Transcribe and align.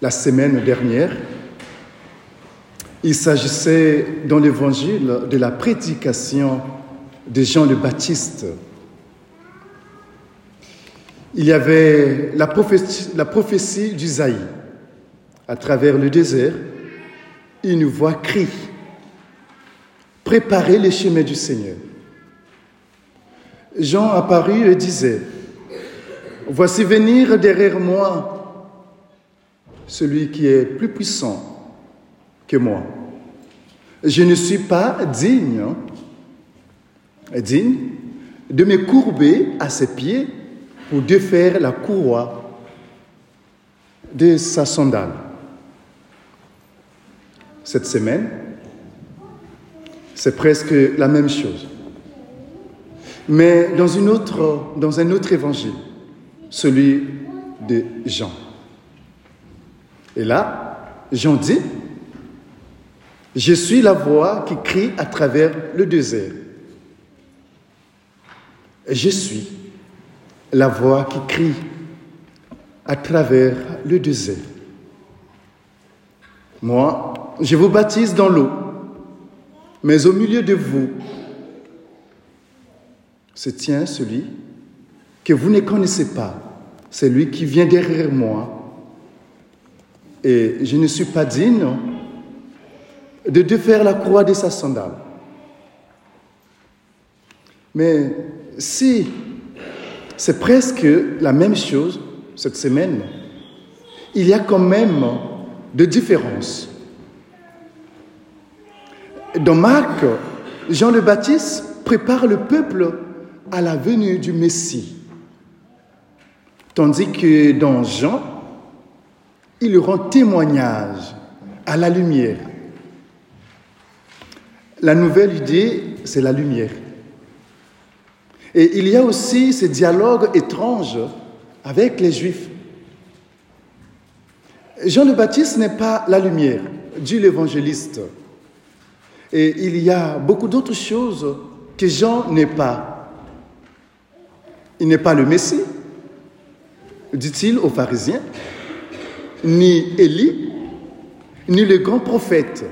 la 0.00 0.10
semaine 0.10 0.62
dernière, 0.64 1.10
il 3.02 3.14
s'agissait 3.14 4.06
dans 4.26 4.38
l'évangile 4.38 5.20
de 5.30 5.36
la 5.36 5.50
prédication 5.50 6.60
de 7.26 7.42
Jean 7.42 7.66
le 7.66 7.76
Baptiste. 7.76 8.46
Il 11.34 11.44
y 11.44 11.52
avait 11.52 12.32
la 12.34 12.46
prophétie, 12.46 13.10
la 13.16 13.24
d'Isaïe. 13.24 14.36
À 15.46 15.56
travers 15.56 15.98
le 15.98 16.08
désert, 16.08 16.54
une 17.62 17.84
voix 17.84 18.14
crie 18.14 18.48
Préparez 20.22 20.78
les 20.78 20.90
chemins 20.90 21.22
du 21.22 21.34
Seigneur. 21.34 21.76
Jean 23.78 24.08
apparut 24.10 24.70
et 24.70 24.74
disait 24.74 25.20
Voici 26.48 26.84
venir 26.84 27.38
derrière 27.38 27.78
moi 27.78 28.43
celui 29.86 30.30
qui 30.30 30.46
est 30.46 30.64
plus 30.64 30.88
puissant 30.88 31.72
que 32.46 32.56
moi. 32.56 32.82
Je 34.02 34.22
ne 34.22 34.34
suis 34.34 34.58
pas 34.58 35.04
digne, 35.04 35.60
hein, 35.60 37.40
digne 37.40 37.76
de 38.50 38.64
me 38.64 38.78
courber 38.78 39.48
à 39.58 39.68
ses 39.68 39.94
pieds 39.94 40.28
pour 40.90 41.00
défaire 41.00 41.60
la 41.60 41.72
courroie 41.72 42.60
de 44.12 44.36
sa 44.36 44.64
sandale. 44.66 45.12
Cette 47.64 47.86
semaine, 47.86 48.28
c'est 50.14 50.36
presque 50.36 50.74
la 50.98 51.08
même 51.08 51.28
chose. 51.28 51.66
Mais 53.28 53.70
dans, 53.76 53.98
un 53.98 54.06
autre 55.10 55.32
évangile, 55.32 55.72
celui 56.50 57.04
de 57.66 57.84
Jean. 58.04 58.30
Et 60.16 60.24
là, 60.24 61.04
Jean 61.10 61.34
dit, 61.34 61.60
je 63.34 63.52
suis 63.52 63.82
la 63.82 63.92
voix 63.92 64.44
qui 64.46 64.54
crie 64.62 64.92
à 64.96 65.06
travers 65.06 65.52
le 65.74 65.86
désert. 65.86 66.32
Je 68.88 69.08
suis 69.08 69.48
la 70.52 70.68
voix 70.68 71.04
qui 71.04 71.18
crie 71.26 71.54
à 72.86 72.96
travers 72.96 73.56
le 73.84 73.98
désert. 73.98 74.36
Moi, 76.62 77.34
je 77.40 77.56
vous 77.56 77.68
baptise 77.68 78.14
dans 78.14 78.28
l'eau, 78.28 78.50
mais 79.82 80.06
au 80.06 80.12
milieu 80.12 80.42
de 80.42 80.54
vous 80.54 80.90
se 83.34 83.50
tient 83.50 83.84
celui 83.84 84.24
que 85.24 85.32
vous 85.32 85.50
ne 85.50 85.60
connaissez 85.60 86.14
pas, 86.14 86.34
celui 86.90 87.30
qui 87.30 87.44
vient 87.44 87.66
derrière 87.66 88.12
moi. 88.12 88.63
Et 90.24 90.64
je 90.64 90.76
ne 90.76 90.86
suis 90.86 91.04
pas 91.04 91.26
digne 91.26 91.66
de 93.28 93.42
défaire 93.42 93.84
la 93.84 93.94
croix 93.94 94.24
de 94.24 94.32
sa 94.32 94.50
sandale. 94.50 94.92
Mais 97.74 98.16
si 98.58 99.06
c'est 100.16 100.40
presque 100.40 100.86
la 101.20 101.32
même 101.32 101.54
chose 101.54 102.00
cette 102.36 102.56
semaine, 102.56 103.02
il 104.14 104.26
y 104.26 104.32
a 104.32 104.38
quand 104.38 104.58
même 104.58 105.04
de 105.74 105.84
différences. 105.84 106.68
Dans 109.40 109.56
Marc, 109.56 110.04
Jean 110.70 110.90
le 110.90 111.00
Baptiste 111.00 111.84
prépare 111.84 112.26
le 112.26 112.38
peuple 112.38 112.94
à 113.50 113.60
la 113.60 113.76
venue 113.76 114.18
du 114.18 114.32
Messie. 114.32 114.96
Tandis 116.74 117.10
que 117.10 117.52
dans 117.52 117.82
Jean, 117.82 118.33
il 119.64 119.78
rend 119.78 119.98
témoignage 119.98 121.14
à 121.66 121.76
la 121.76 121.88
lumière. 121.88 122.38
La 124.80 124.94
nouvelle 124.94 125.36
idée, 125.36 125.82
c'est 126.04 126.20
la 126.20 126.32
lumière. 126.32 126.70
Et 128.54 128.78
il 128.78 128.88
y 128.88 128.96
a 128.96 129.02
aussi 129.02 129.52
ce 129.52 129.66
dialogue 129.66 130.28
étrange 130.34 130.98
avec 131.64 132.00
les 132.00 132.12
Juifs. 132.12 132.48
Jean 134.84 135.04
le 135.04 135.14
Baptiste 135.14 135.56
n'est 135.56 135.76
pas 135.76 136.04
la 136.08 136.18
lumière, 136.18 136.60
dit 136.98 137.18
l'évangéliste. 137.18 138.00
Et 139.32 139.66
il 139.66 139.78
y 139.78 139.90
a 139.90 140.18
beaucoup 140.18 140.46
d'autres 140.46 140.74
choses 140.74 141.36
que 141.76 141.88
Jean 141.88 142.30
n'est 142.30 142.46
pas. 142.46 143.10
Il 144.78 144.88
n'est 144.88 144.98
pas 144.98 145.14
le 145.14 145.24
Messie, 145.24 145.62
dit-il 147.12 147.58
aux 147.58 147.70
pharisiens, 147.70 148.20
ni 149.44 149.92
Élie, 149.98 150.48
ni 151.48 151.64
le 151.64 151.78
grand 151.78 152.00
prophète. 152.00 152.64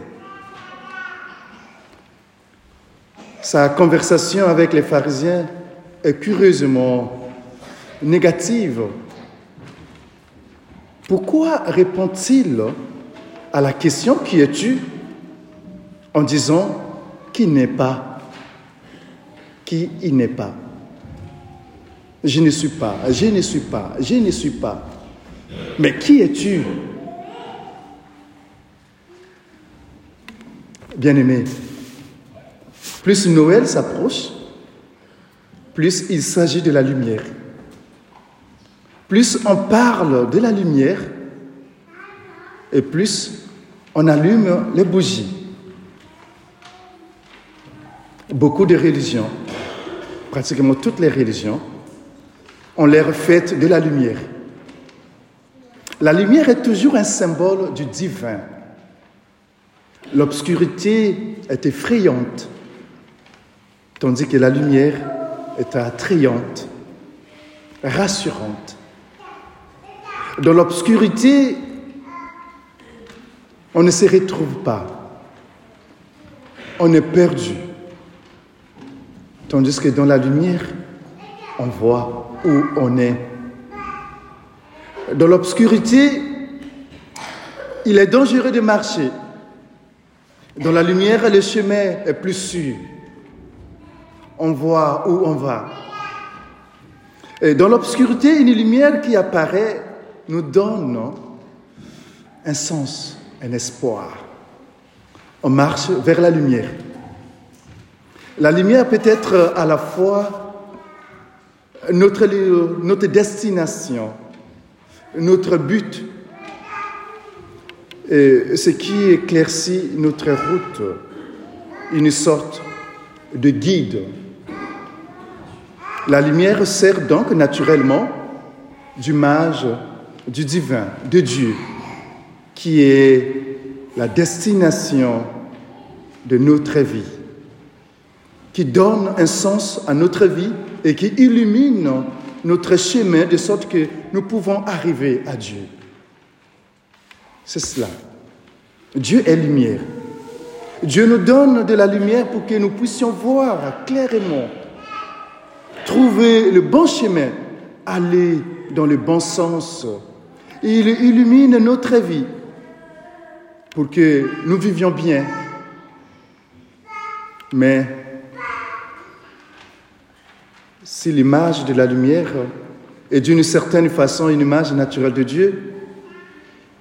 Sa 3.43 3.69
conversation 3.69 4.47
avec 4.47 4.73
les 4.73 4.83
pharisiens 4.83 5.47
est 6.03 6.15
curieusement 6.15 7.31
négative. 8.03 8.83
Pourquoi 11.09 11.59
répond-il 11.67 12.63
à 13.53 13.61
la 13.61 13.73
question 13.73 14.15
qui 14.17 14.41
es-tu 14.41 14.79
en 16.15 16.23
disant 16.23 16.81
qui 17.33 17.47
n'est 17.47 17.67
pas, 17.67 18.19
qui 19.65 19.91
il 20.03 20.17
n'est 20.17 20.29
pas? 20.29 20.55
Je 22.25 22.41
ne 22.41 22.51
suis 22.51 22.69
pas, 22.69 22.97
je 23.11 23.27
ne 23.27 23.41
suis 23.41 23.61
pas, 23.61 23.97
je 24.01 24.15
ne 24.15 24.31
suis 24.31 24.51
pas. 24.51 24.87
Mais 25.79 25.99
qui 25.99 26.21
es-tu? 26.21 26.63
Bien-aimé, 30.97 31.45
plus 33.03 33.27
Noël 33.27 33.67
s'approche, 33.67 34.29
plus 35.75 36.05
il 36.11 36.23
s'agit 36.23 36.61
de 36.61 36.71
la 36.71 36.83
lumière. 36.83 37.23
Plus 39.09 39.39
on 39.47 39.57
parle 39.57 40.31
de 40.31 40.39
la 40.39 40.51
lumière, 40.51 41.01
et 42.73 42.83
plus 42.83 43.49
on 43.95 44.07
allume 44.09 44.67
les 44.75 44.85
bougies. 44.85 45.47
Beaucoup 48.33 48.65
de 48.65 48.77
religions, 48.77 49.29
pratiquement 50.31 50.75
toutes 50.75 51.01
les 51.01 51.09
religions, 51.09 51.61
ont 52.77 52.87
l'air 52.87 53.15
faites 53.15 53.59
de 53.59 53.67
la 53.67 53.81
lumière. 53.81 54.19
La 56.03 56.13
lumière 56.13 56.49
est 56.49 56.63
toujours 56.63 56.97
un 56.97 57.05
symbole 57.05 57.75
du 57.75 57.85
divin. 57.85 58.41
L'obscurité 60.13 61.37
est 61.49 61.65
effrayante, 61.65 62.49
tandis 64.01 64.27
que 64.27 64.37
la 64.37 64.51
lumière 64.51 64.97
est 65.61 65.77
attrayante, 65.77 66.67
rassurante. 67.85 68.77
Dans 70.43 70.53
l'obscurité, 70.53 71.57
on 73.73 73.85
ne 73.85 73.93
se 73.93 74.07
retrouve 74.07 74.65
pas. 74.65 75.23
On 76.81 76.93
est 76.95 77.01
perdu. 77.01 77.55
Tandis 79.49 79.79
que 79.79 79.89
dans 79.89 80.07
la 80.07 80.17
lumière, 80.17 80.65
on 81.61 81.67
voit 81.67 82.33
où 82.45 82.65
on 82.77 82.99
est. 82.99 83.32
Dans 85.15 85.27
l'obscurité, 85.27 86.23
il 87.85 87.99
est 87.99 88.07
dangereux 88.07 88.51
de 88.51 88.61
marcher. 88.61 89.11
Dans 90.57 90.73
la 90.73 90.83
lumière, 90.83 91.29
le 91.31 91.41
chemin 91.41 92.05
est 92.07 92.15
plus 92.15 92.35
sûr 92.35 92.77
on 94.43 94.53
voit 94.53 95.05
où 95.07 95.23
on 95.25 95.35
va. 95.35 95.67
Et 97.41 97.55
dans 97.55 97.69
l'obscurité, 97.69 98.41
une 98.41 98.53
lumière 98.53 99.01
qui 99.01 99.15
apparaît 99.15 99.81
nous 100.29 100.43
donne 100.43 100.99
un 102.45 102.55
sens, 102.55 103.19
un 103.41 103.53
espoir. 103.53 104.19
On 105.45 105.49
marche 105.49 105.91
vers 105.91 106.21
la 106.21 106.31
lumière. 106.31 106.71
La 108.39 108.51
lumière 108.51 108.89
peut 108.89 109.01
être 109.05 109.53
à 109.55 109.65
la 109.65 109.79
fois 109.79 110.55
notre, 111.93 112.27
notre 112.83 113.07
destination, 113.07 114.11
notre 115.19 115.57
but, 115.57 116.05
et 118.11 118.57
ce 118.57 118.71
qui 118.71 119.05
éclaircit 119.11 119.91
notre 119.97 120.31
route, 120.31 120.83
une 121.93 122.11
sorte 122.11 122.63
de 123.35 123.51
guide. 123.51 124.03
La 126.09 126.21
lumière 126.21 126.67
sert 126.67 127.07
donc 127.07 127.31
naturellement 127.31 128.09
d'image 128.97 129.67
du 130.27 130.45
divin, 130.45 130.87
de 131.11 131.21
Dieu, 131.21 131.55
qui 132.55 132.83
est 132.83 133.59
la 133.97 134.09
destination 134.09 135.23
de 136.27 136.39
notre 136.39 136.81
vie, 136.81 137.03
qui 138.53 138.65
donne 138.65 139.13
un 139.17 139.27
sens 139.27 139.81
à 139.87 139.95
notre 139.95 140.27
vie 140.27 140.53
et 140.85 140.95
qui 140.95 141.09
illumine 141.17 142.05
notre 142.45 142.77
chemin 142.77 143.25
de 143.25 143.37
sorte 143.37 143.69
que 143.69 143.87
nous 144.13 144.23
pouvons 144.23 144.63
arriver 144.65 145.23
à 145.27 145.37
Dieu. 145.37 145.63
C'est 147.45 147.61
cela. 147.61 147.89
Dieu 148.95 149.23
est 149.27 149.37
lumière. 149.37 149.81
Dieu 150.83 151.07
nous 151.07 151.19
donne 151.19 151.65
de 151.65 151.75
la 151.75 151.87
lumière 151.87 152.29
pour 152.29 152.45
que 152.45 152.55
nous 152.55 152.71
puissions 152.71 153.11
voir 153.11 153.85
clairement, 153.87 154.49
trouver 155.87 156.51
le 156.51 156.61
bon 156.61 156.87
chemin, 156.87 157.29
aller 157.87 158.39
dans 158.73 158.87
le 158.87 158.97
bon 158.97 159.21
sens. 159.21 159.87
Il 160.63 160.89
illumine 160.89 161.59
notre 161.59 161.97
vie 161.97 162.25
pour 163.71 163.89
que 163.91 164.29
nous 164.45 164.59
vivions 164.59 164.91
bien. 164.91 165.25
Mais 167.53 167.87
si 170.85 171.13
l'image 171.13 171.65
de 171.65 171.75
la 171.75 171.87
lumière 171.87 172.33
est 173.11 173.21
d'une 173.21 173.43
certaine 173.43 173.89
façon 173.89 174.29
une 174.29 174.41
image 174.41 174.73
naturelle 174.73 175.13
de 175.13 175.23
Dieu, 175.23 175.75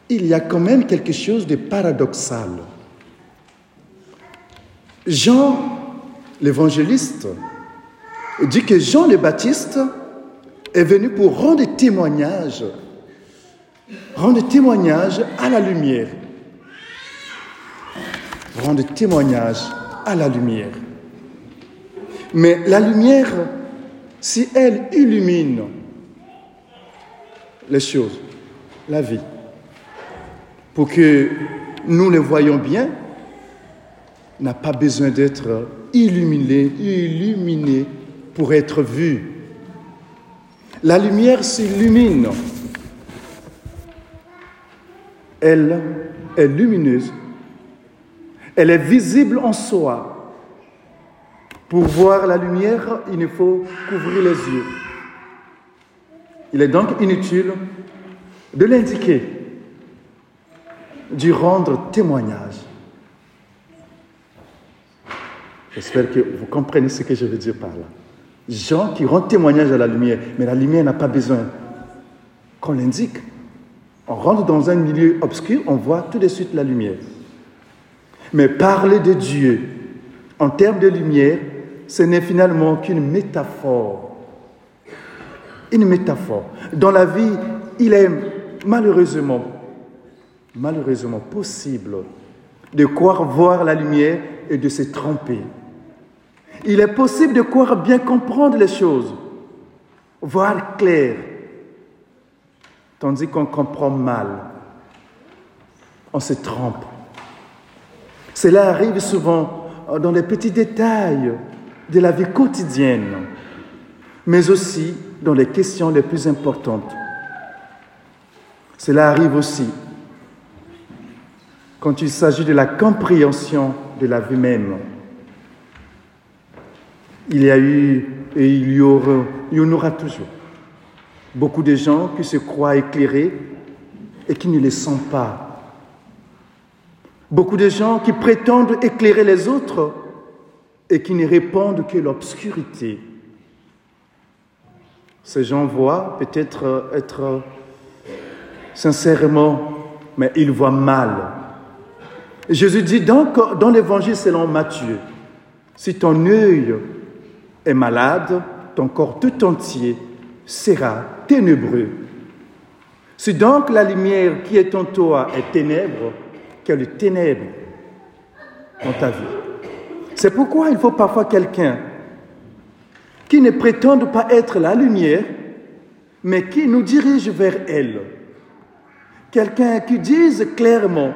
il 0.09 0.25
y 0.25 0.33
a 0.33 0.39
quand 0.39 0.59
même 0.59 0.85
quelque 0.85 1.13
chose 1.13 1.45
de 1.45 1.55
paradoxal. 1.55 2.49
Jean, 5.05 5.57
l'évangéliste, 6.41 7.27
dit 8.43 8.63
que 8.63 8.79
Jean 8.79 9.07
le 9.07 9.17
Baptiste 9.17 9.79
est 10.73 10.83
venu 10.83 11.09
pour 11.09 11.37
rendre 11.37 11.63
témoignage, 11.75 12.63
rendre 14.15 14.47
témoignage 14.47 15.21
à 15.37 15.49
la 15.49 15.59
lumière, 15.59 16.07
rendre 18.61 18.83
témoignage 18.93 19.59
à 20.05 20.15
la 20.15 20.27
lumière. 20.27 20.71
Mais 22.33 22.59
la 22.67 22.79
lumière, 22.79 23.27
si 24.21 24.47
elle 24.53 24.83
illumine 24.93 25.63
les 27.69 27.79
choses, 27.79 28.19
la 28.87 29.01
vie, 29.01 29.19
pour 30.73 30.87
que 30.87 31.29
nous 31.87 32.09
les 32.09 32.19
voyions 32.19 32.57
bien, 32.57 32.89
n'a 34.39 34.53
pas 34.53 34.71
besoin 34.71 35.09
d'être 35.09 35.67
illuminé, 35.93 36.71
illuminé 36.79 37.85
pour 38.33 38.53
être 38.53 38.81
vu. 38.81 39.31
La 40.83 40.97
lumière 40.97 41.43
s'illumine. 41.43 42.27
Elle 45.39 45.81
est 46.37 46.47
lumineuse. 46.47 47.11
Elle 48.55 48.69
est 48.69 48.77
visible 48.77 49.39
en 49.39 49.53
soi. 49.53 50.10
Pour 51.71 51.85
voir 51.85 52.27
la 52.27 52.35
lumière, 52.35 52.99
il 53.13 53.29
faut 53.29 53.63
couvrir 53.87 54.23
les 54.23 54.53
yeux. 54.53 54.65
Il 56.51 56.61
est 56.61 56.67
donc 56.67 56.89
inutile 56.99 57.53
de 58.53 58.65
l'indiquer, 58.65 59.23
d'y 61.11 61.31
rendre 61.31 61.89
témoignage. 61.91 62.55
J'espère 65.73 66.11
que 66.11 66.19
vous 66.19 66.45
comprenez 66.45 66.89
ce 66.89 67.03
que 67.03 67.15
je 67.15 67.25
veux 67.25 67.37
dire 67.37 67.55
par 67.55 67.69
là. 67.69 67.85
Gens 68.49 68.93
qui 68.93 69.05
rendent 69.05 69.29
témoignage 69.29 69.71
à 69.71 69.77
la 69.77 69.87
lumière, 69.87 70.19
mais 70.37 70.45
la 70.45 70.55
lumière 70.55 70.83
n'a 70.83 70.91
pas 70.91 71.07
besoin 71.07 71.45
qu'on 72.59 72.73
l'indique. 72.73 73.15
On 74.09 74.15
rentre 74.15 74.45
dans 74.45 74.69
un 74.69 74.75
milieu 74.75 75.19
obscur, 75.21 75.61
on 75.67 75.77
voit 75.77 76.01
tout 76.11 76.19
de 76.19 76.27
suite 76.27 76.53
la 76.53 76.65
lumière. 76.65 76.97
Mais 78.33 78.49
parler 78.49 78.99
de 78.99 79.13
Dieu 79.13 79.69
en 80.37 80.49
termes 80.49 80.79
de 80.79 80.89
lumière, 80.89 81.37
ce 81.91 82.03
n'est 82.03 82.21
finalement 82.21 82.77
qu'une 82.77 83.01
métaphore. 83.01 84.15
Une 85.73 85.83
métaphore. 85.83 86.45
Dans 86.71 86.89
la 86.89 87.03
vie, 87.03 87.33
il 87.79 87.91
est 87.91 88.09
malheureusement, 88.65 89.43
malheureusement 90.55 91.19
possible 91.19 91.97
de 92.73 92.85
croire 92.85 93.25
voir 93.25 93.65
la 93.65 93.73
lumière 93.73 94.19
et 94.49 94.57
de 94.57 94.69
se 94.69 94.83
tromper. 94.83 95.41
Il 96.63 96.79
est 96.79 96.93
possible 96.95 97.33
de 97.33 97.41
croire 97.41 97.75
bien 97.75 97.99
comprendre 97.99 98.55
les 98.55 98.69
choses, 98.69 99.13
voir 100.21 100.77
clair, 100.77 101.17
tandis 102.99 103.27
qu'on 103.27 103.45
comprend 103.45 103.89
mal. 103.89 104.27
On 106.13 106.21
se 106.21 106.35
trompe. 106.35 106.85
Cela 108.33 108.69
arrive 108.69 108.97
souvent 108.99 109.67
dans 109.99 110.13
les 110.13 110.23
petits 110.23 110.51
détails 110.51 111.33
de 111.91 111.99
la 111.99 112.11
vie 112.11 112.31
quotidienne, 112.33 113.27
mais 114.25 114.49
aussi 114.49 114.93
dans 115.21 115.33
les 115.33 115.47
questions 115.47 115.89
les 115.89 116.01
plus 116.01 116.27
importantes. 116.27 116.91
Cela 118.77 119.09
arrive 119.09 119.35
aussi 119.35 119.69
quand 121.79 122.01
il 122.01 122.09
s'agit 122.09 122.45
de 122.45 122.53
la 122.53 122.65
compréhension 122.65 123.73
de 123.99 124.07
la 124.07 124.19
vie 124.19 124.35
même 124.35 124.77
il 127.29 127.43
y 127.43 127.51
a 127.51 127.57
eu 127.57 128.25
et 128.35 128.47
il 128.47 128.71
y 128.73 128.81
aura, 128.81 129.23
il 129.51 129.61
en 129.61 129.71
aura 129.71 129.91
toujours 129.91 130.27
beaucoup 131.33 131.63
de 131.63 131.75
gens 131.75 132.09
qui 132.09 132.23
se 132.23 132.37
croient 132.37 132.75
éclairés 132.75 133.33
et 134.27 134.33
qui 134.33 134.47
ne 134.47 134.59
le 134.59 134.69
sont 134.69 134.97
pas. 134.97 135.47
Beaucoup 137.29 137.57
de 137.57 137.69
gens 137.69 137.99
qui 137.99 138.11
prétendent 138.11 138.83
éclairer 138.83 139.23
les 139.23 139.47
autres 139.47 139.93
et 140.91 141.01
qui 141.01 141.13
ne 141.13 141.25
répondent 141.25 141.87
que 141.87 141.97
l'obscurité. 141.97 142.99
Ces 145.23 145.45
gens 145.45 145.65
voient 145.65 146.17
peut-être 146.19 146.89
être 146.93 147.41
sincèrement, 148.73 149.71
mais 150.17 150.33
ils 150.35 150.51
voient 150.51 150.69
mal. 150.69 151.11
Jésus 152.49 152.83
dit 152.83 152.99
donc 152.99 153.57
dans 153.57 153.69
l'évangile 153.69 154.17
selon 154.17 154.45
Matthieu, 154.47 154.97
si 155.77 155.95
ton 155.95 156.25
œil 156.25 156.75
est 157.65 157.73
malade, 157.73 158.41
ton 158.75 158.89
corps 158.89 159.17
tout 159.21 159.45
entier 159.45 159.95
sera 160.45 161.05
ténébreux. 161.25 161.87
Si 163.15 163.33
donc 163.33 163.69
la 163.69 163.85
lumière 163.85 164.43
qui 164.43 164.57
est 164.57 164.75
en 164.75 164.83
toi 164.83 165.27
est 165.37 165.53
ténèbre, 165.53 166.11
quelle 166.65 166.97
ténèbre 166.97 167.45
dans 168.83 168.93
ta 168.93 169.11
vie. 169.11 169.50
C'est 170.21 170.29
pourquoi 170.29 170.69
il 170.69 170.77
faut 170.77 170.91
parfois 170.91 171.25
quelqu'un 171.25 171.79
qui 173.27 173.41
ne 173.41 173.49
prétende 173.49 174.11
pas 174.11 174.27
être 174.29 174.59
la 174.59 174.75
lumière, 174.75 175.23
mais 176.23 176.47
qui 176.47 176.67
nous 176.67 176.83
dirige 176.83 177.27
vers 177.29 177.55
elle. 177.67 178.01
Quelqu'un 179.31 179.79
qui 179.79 179.97
dise 179.97 180.49
clairement 180.55 181.15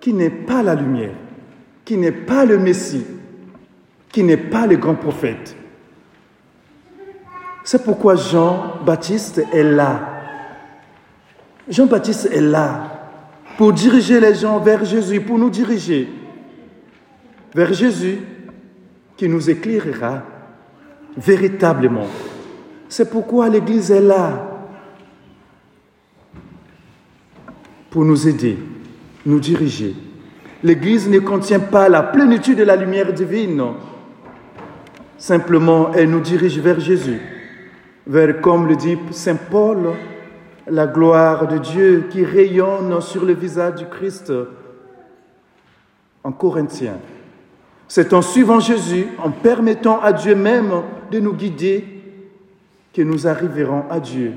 qui 0.00 0.12
n'est 0.12 0.28
pas 0.28 0.62
la 0.62 0.74
lumière, 0.74 1.14
qui 1.82 1.96
n'est 1.96 2.12
pas 2.12 2.44
le 2.44 2.58
Messie, 2.58 3.06
qui 4.12 4.22
n'est 4.22 4.36
pas 4.36 4.66
le 4.66 4.76
grand 4.76 4.96
prophète. 4.96 5.56
C'est 7.64 7.82
pourquoi 7.82 8.16
Jean-Baptiste 8.16 9.42
est 9.50 9.62
là. 9.62 10.10
Jean-Baptiste 11.70 12.28
est 12.30 12.42
là 12.42 12.82
pour 13.56 13.72
diriger 13.72 14.20
les 14.20 14.34
gens 14.34 14.58
vers 14.58 14.84
Jésus, 14.84 15.22
pour 15.22 15.38
nous 15.38 15.48
diriger 15.48 16.19
vers 17.54 17.72
Jésus 17.72 18.18
qui 19.16 19.28
nous 19.28 19.50
éclairera 19.50 20.22
véritablement. 21.16 22.06
C'est 22.88 23.10
pourquoi 23.10 23.48
l'Église 23.48 23.90
est 23.90 24.00
là 24.00 24.46
pour 27.90 28.04
nous 28.04 28.28
aider, 28.28 28.58
nous 29.26 29.40
diriger. 29.40 29.94
L'Église 30.62 31.08
ne 31.08 31.18
contient 31.18 31.60
pas 31.60 31.88
la 31.88 32.02
plénitude 32.02 32.58
de 32.58 32.64
la 32.64 32.76
lumière 32.76 33.12
divine, 33.12 33.62
Simplement, 35.20 35.92
elle 35.92 36.08
nous 36.08 36.20
dirige 36.20 36.58
vers 36.60 36.80
Jésus, 36.80 37.20
vers, 38.06 38.40
comme 38.40 38.66
le 38.66 38.74
dit 38.74 38.96
Saint 39.10 39.36
Paul, 39.36 39.90
la 40.66 40.86
gloire 40.86 41.46
de 41.46 41.58
Dieu 41.58 42.06
qui 42.10 42.24
rayonne 42.24 42.98
sur 43.02 43.26
le 43.26 43.34
visage 43.34 43.74
du 43.74 43.84
Christ 43.84 44.32
en 46.24 46.32
Corinthiens. 46.32 46.96
C'est 47.90 48.12
en 48.12 48.22
suivant 48.22 48.60
Jésus, 48.60 49.08
en 49.18 49.32
permettant 49.32 50.00
à 50.00 50.12
Dieu 50.12 50.36
même 50.36 50.70
de 51.10 51.18
nous 51.18 51.32
guider, 51.32 51.84
que 52.94 53.02
nous 53.02 53.26
arriverons 53.26 53.82
à 53.90 53.98
Dieu. 53.98 54.34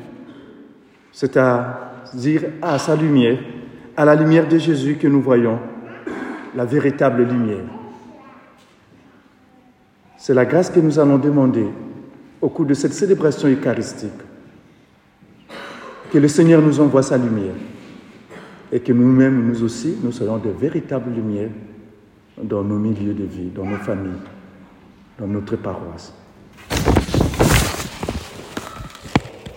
C'est-à-dire 1.12 2.46
à 2.64 2.80
sa 2.80 2.96
lumière, 2.96 3.38
à 3.96 4.06
la 4.06 4.16
lumière 4.16 4.48
de 4.48 4.58
Jésus 4.58 4.96
que 4.96 5.08
nous 5.08 5.22
voyons, 5.22 5.60
la 6.56 6.66
véritable 6.66 7.22
lumière. 7.22 7.66
C'est 10.18 10.34
la 10.34 10.46
grâce 10.46 10.72
que 10.72 10.80
nous 10.80 10.98
allons 10.98 11.20
demander 11.20 11.68
au 12.42 12.50
cours 12.50 12.66
de 12.66 12.74
cette 12.74 12.94
célébration 12.94 13.48
eucharistique. 13.50 14.10
Que 16.12 16.18
le 16.18 16.28
Seigneur 16.28 16.60
nous 16.60 16.80
envoie 16.80 17.04
sa 17.04 17.20
lumière 17.20 17.54
et 18.72 18.80
que 18.80 18.94
nous-mêmes, 18.94 19.48
nous 19.48 19.64
aussi, 19.64 19.96
nous 20.02 20.12
serons 20.12 20.40
de 20.40 20.50
véritables 20.50 21.12
lumières 21.12 21.52
dans 22.42 22.64
nos 22.64 22.80
milieux 22.80 23.14
de 23.14 23.26
vie, 23.26 23.50
dans 23.50 23.66
nos 23.66 23.78
familles, 23.78 24.22
dans 25.20 25.28
notre 25.28 25.56
paroisse. 25.56 26.14